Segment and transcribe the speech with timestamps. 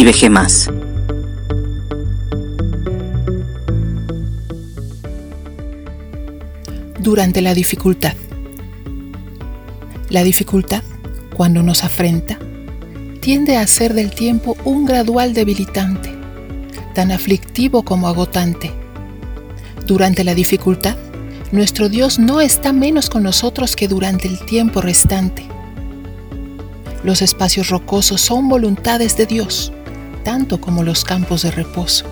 [0.00, 0.70] y más.
[6.98, 8.14] Durante la dificultad.
[10.08, 10.82] La dificultad,
[11.36, 12.38] cuando nos afrenta,
[13.20, 16.10] tiende a ser del tiempo un gradual debilitante,
[16.94, 18.72] tan aflictivo como agotante.
[19.86, 20.96] Durante la dificultad,
[21.52, 25.44] nuestro Dios no está menos con nosotros que durante el tiempo restante.
[27.04, 29.72] Los espacios rocosos son voluntades de Dios,
[30.22, 32.04] tanto como los campos de reposo.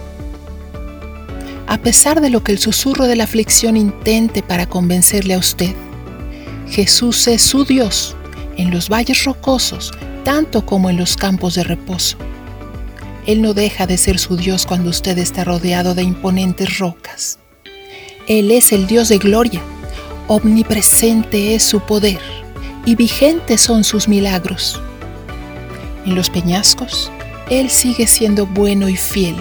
[1.67, 5.75] A pesar de lo que el susurro de la aflicción intente para convencerle a usted,
[6.69, 8.17] Jesús es su Dios
[8.57, 9.93] en los valles rocosos,
[10.25, 12.17] tanto como en los campos de reposo.
[13.27, 17.39] Él no deja de ser su Dios cuando usted está rodeado de imponentes rocas.
[18.27, 19.61] Él es el Dios de gloria,
[20.27, 22.21] omnipresente es su poder
[22.85, 24.81] y vigentes son sus milagros.
[26.07, 27.11] En los peñascos,
[27.51, 29.37] Él sigue siendo bueno y fiel.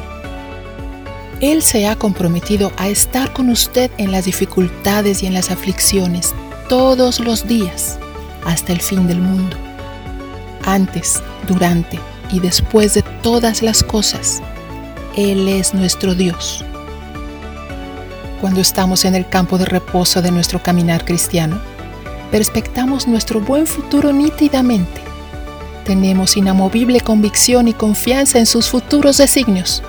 [1.42, 6.34] Él se ha comprometido a estar con usted en las dificultades y en las aflicciones
[6.70, 8.00] todos los días
[8.46, 9.58] hasta el fin del mundo.
[10.66, 12.00] Antes, durante
[12.32, 14.42] y después de todas las cosas,
[15.16, 16.64] Él es nuestro Dios.
[18.42, 21.60] Cuando estamos en el campo de reposo de nuestro caminar cristiano,
[22.32, 25.07] perspectamos nuestro buen futuro nítidamente.
[25.88, 29.82] Tenemos inamovible convicción y confianza en sus futuros designios.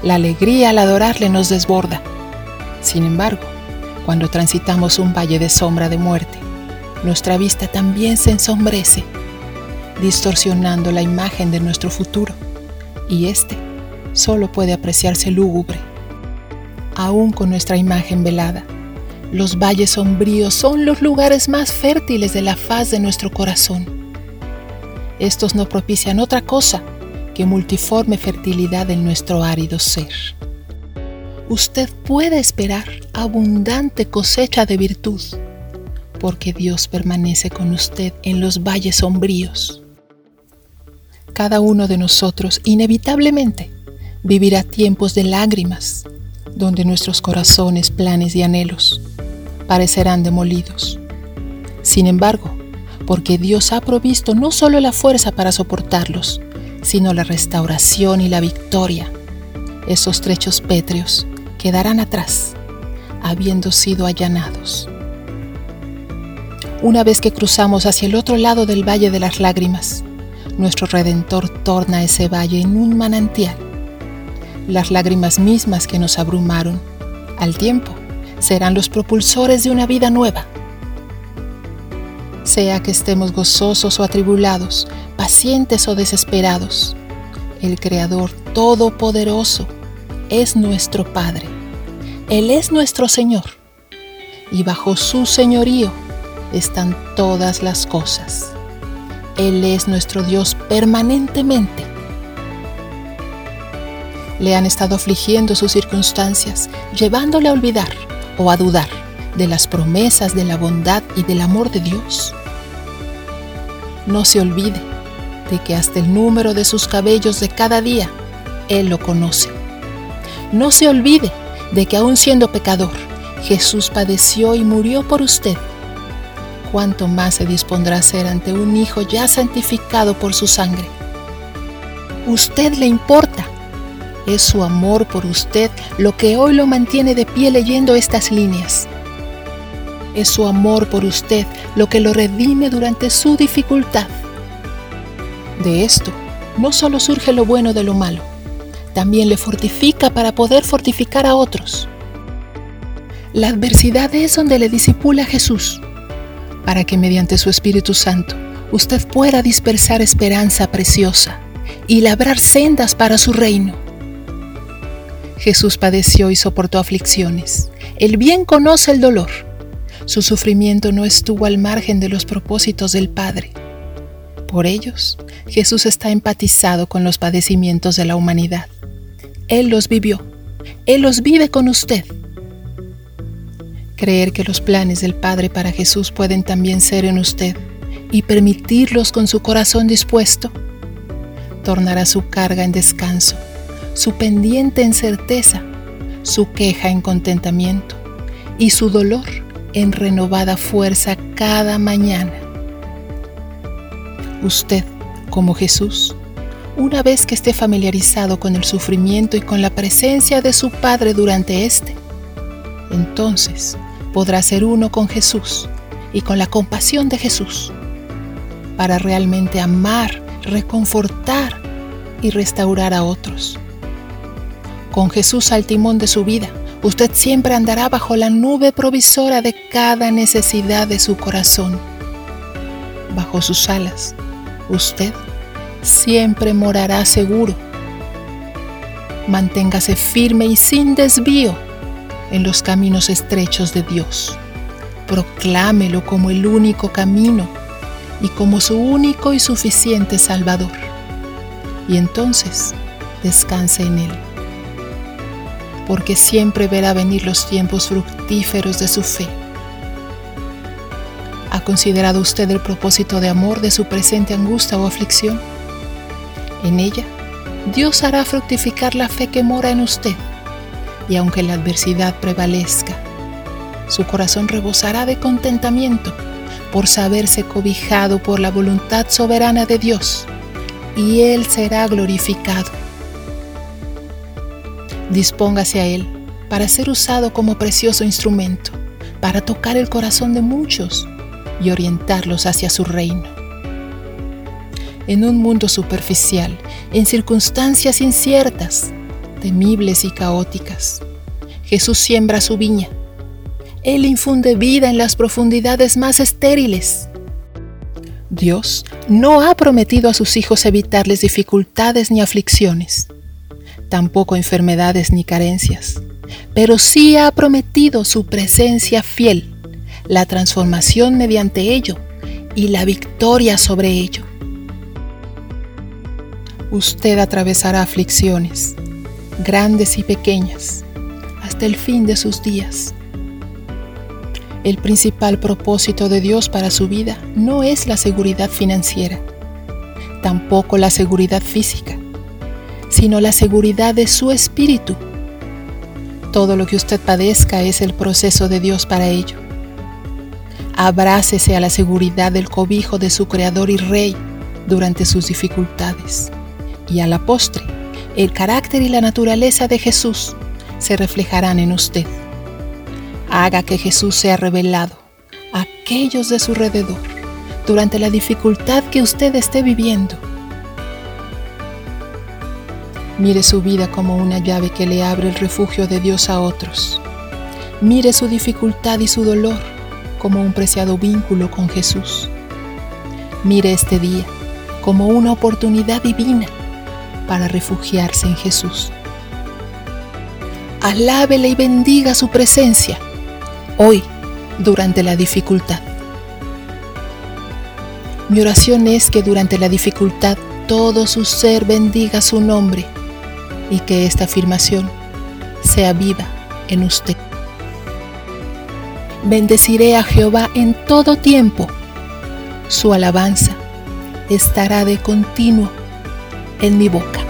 [0.00, 2.00] La alegría al adorarle nos desborda.
[2.82, 3.42] Sin embargo,
[4.06, 6.38] cuando transitamos un valle de sombra de muerte,
[7.02, 9.02] nuestra vista también se ensombrece,
[10.00, 12.32] distorsionando la imagen de nuestro futuro,
[13.08, 13.56] y éste
[14.12, 15.80] solo puede apreciarse lúgubre.
[16.94, 18.62] Aún con nuestra imagen velada,
[19.32, 23.99] los valles sombríos son los lugares más fértiles de la faz de nuestro corazón.
[25.20, 26.82] Estos no propician otra cosa
[27.34, 30.08] que multiforme fertilidad en nuestro árido ser.
[31.50, 35.20] Usted puede esperar abundante cosecha de virtud,
[36.18, 39.82] porque Dios permanece con usted en los valles sombríos.
[41.34, 43.70] Cada uno de nosotros inevitablemente
[44.22, 46.04] vivirá tiempos de lágrimas,
[46.54, 49.02] donde nuestros corazones, planes y anhelos
[49.66, 50.98] parecerán demolidos.
[51.82, 52.56] Sin embargo,
[53.06, 56.40] porque Dios ha provisto no solo la fuerza para soportarlos,
[56.82, 59.10] sino la restauración y la victoria,
[59.86, 61.26] esos trechos pétreos
[61.58, 62.54] quedarán atrás,
[63.22, 64.88] habiendo sido allanados.
[66.82, 70.02] Una vez que cruzamos hacia el otro lado del Valle de las Lágrimas,
[70.56, 73.56] nuestro Redentor torna ese valle en un manantial.
[74.68, 76.80] Las lágrimas mismas que nos abrumaron,
[77.38, 77.92] al tiempo,
[78.38, 80.46] serán los propulsores de una vida nueva.
[82.50, 86.96] Sea que estemos gozosos o atribulados, pacientes o desesperados,
[87.62, 89.68] el Creador Todopoderoso
[90.30, 91.46] es nuestro Padre.
[92.28, 93.44] Él es nuestro Señor.
[94.50, 95.92] Y bajo su señorío
[96.52, 98.50] están todas las cosas.
[99.36, 101.84] Él es nuestro Dios permanentemente.
[104.40, 106.68] Le han estado afligiendo sus circunstancias,
[106.98, 107.92] llevándole a olvidar
[108.38, 108.88] o a dudar
[109.36, 112.34] de las promesas de la bondad y del amor de Dios.
[114.10, 114.80] No se olvide
[115.50, 118.10] de que hasta el número de sus cabellos de cada día
[118.68, 119.48] Él lo conoce.
[120.52, 121.32] No se olvide
[121.72, 122.92] de que aun siendo pecador,
[123.42, 125.56] Jesús padeció y murió por usted.
[126.72, 130.84] ¿Cuánto más se dispondrá a ser ante un Hijo ya santificado por su sangre?
[132.26, 133.46] Usted le importa
[134.26, 138.86] es su amor por usted lo que hoy lo mantiene de pie leyendo estas líneas.
[140.14, 141.46] Es su amor por usted
[141.76, 144.06] lo que lo redime durante su dificultad.
[145.62, 146.12] De esto
[146.58, 148.22] no solo surge lo bueno de lo malo,
[148.94, 151.88] también le fortifica para poder fortificar a otros.
[153.32, 155.80] La adversidad es donde le disipula a Jesús,
[156.64, 158.34] para que mediante su Espíritu Santo
[158.72, 161.38] usted pueda dispersar esperanza preciosa
[161.86, 163.74] y labrar sendas para su reino.
[165.38, 167.70] Jesús padeció y soportó aflicciones.
[167.96, 169.30] El bien conoce el dolor.
[170.10, 173.52] Su sufrimiento no estuvo al margen de los propósitos del Padre.
[174.48, 175.16] Por ellos,
[175.46, 178.66] Jesús está empatizado con los padecimientos de la humanidad.
[179.46, 180.20] Él los vivió.
[180.84, 182.04] Él los vive con usted.
[183.94, 187.56] Creer que los planes del Padre para Jesús pueden también ser en usted
[188.10, 190.50] y permitirlos con su corazón dispuesto,
[191.62, 193.36] tornará su carga en descanso
[193.94, 195.62] su pendiente en certeza,
[196.24, 197.94] su queja en contentamiento
[198.58, 202.32] y su dolor en renovada fuerza cada mañana.
[204.42, 204.84] Usted,
[205.30, 206.14] como Jesús,
[206.76, 211.12] Una vez que esté familiarizado con el sufrimiento y con la presencia de su Padre
[211.12, 211.94] durante este,
[212.90, 213.76] entonces
[214.14, 215.68] podrá ser uno con Jesús
[216.12, 217.72] y con la compasión de Jesús
[218.76, 221.60] para realmente amar, reconfortar
[222.22, 223.58] y restaurar a otros.
[224.90, 226.48] Con Jesús al timón de su vida,
[226.82, 231.78] usted siempre andará bajo la nube provisora de cada necesidad de su corazón.
[233.14, 234.14] Bajo sus alas,
[234.68, 235.12] usted
[235.82, 237.54] siempre morará seguro.
[239.26, 241.56] Manténgase firme y sin desvío
[242.30, 244.36] en los caminos estrechos de Dios.
[245.06, 247.48] Proclámelo como el único camino
[248.20, 250.70] y como su único y suficiente Salvador.
[251.88, 252.74] Y entonces
[253.22, 254.10] descanse en Él,
[255.90, 259.26] porque siempre verá venir los tiempos fructíferos de su fe.
[261.50, 265.40] ¿Ha considerado usted el propósito de amor de su presente angustia o aflicción?
[266.62, 267.02] En ella,
[267.74, 270.14] Dios hará fructificar la fe que mora en usted,
[271.08, 272.96] y aunque la adversidad prevalezca,
[273.88, 276.14] su corazón rebosará de contentamiento
[276.70, 280.24] por saberse cobijado por la voluntad soberana de Dios,
[280.94, 282.70] y Él será glorificado.
[285.10, 286.06] Dispóngase a Él
[286.48, 288.72] para ser usado como precioso instrumento,
[289.20, 291.06] para tocar el corazón de muchos
[291.62, 293.40] y orientarlos hacia su reino
[295.10, 296.56] en un mundo superficial,
[296.92, 298.92] en circunstancias inciertas,
[299.40, 301.02] temibles y caóticas.
[301.64, 302.88] Jesús siembra su viña.
[303.82, 307.08] Él infunde vida en las profundidades más estériles.
[308.28, 313.08] Dios no ha prometido a sus hijos evitarles dificultades ni aflicciones,
[313.88, 316.00] tampoco enfermedades ni carencias,
[316.54, 319.52] pero sí ha prometido su presencia fiel,
[320.06, 321.96] la transformación mediante ello
[322.54, 324.24] y la victoria sobre ello
[326.70, 328.76] usted atravesará aflicciones,
[329.44, 330.84] grandes y pequeñas,
[331.42, 332.94] hasta el fin de sus días.
[334.62, 339.18] El principal propósito de Dios para su vida no es la seguridad financiera,
[340.22, 341.98] tampoco la seguridad física,
[343.00, 344.94] sino la seguridad de su espíritu.
[346.34, 349.38] Todo lo que usted padezca es el proceso de Dios para ello.
[350.76, 354.14] Abrácese a la seguridad del cobijo de su Creador y Rey
[354.66, 356.30] durante sus dificultades
[356.90, 357.64] y a la postre,
[358.16, 360.36] el carácter y la naturaleza de Jesús
[360.78, 362.04] se reflejarán en usted.
[363.30, 364.98] Haga que Jesús sea revelado
[365.54, 367.00] a aquellos de su alrededor
[367.66, 370.18] durante la dificultad que usted esté viviendo.
[373.20, 377.02] Mire su vida como una llave que le abre el refugio de Dios a otros.
[377.82, 379.58] Mire su dificultad y su dolor
[380.18, 382.30] como un preciado vínculo con Jesús.
[383.44, 384.24] Mire este día
[384.80, 386.46] como una oportunidad divina
[387.28, 388.90] para refugiarse en Jesús.
[390.80, 392.98] Alábele y bendiga su presencia
[393.76, 394.02] hoy
[394.60, 395.80] durante la dificultad.
[398.30, 402.86] Mi oración es que durante la dificultad todo su ser bendiga su nombre
[403.70, 404.90] y que esta afirmación
[405.62, 406.26] sea viva
[406.68, 407.16] en usted.
[409.24, 411.66] Bendeciré a Jehová en todo tiempo.
[412.68, 413.52] Su alabanza
[414.28, 415.70] estará de continuo
[416.60, 417.29] en mi boca.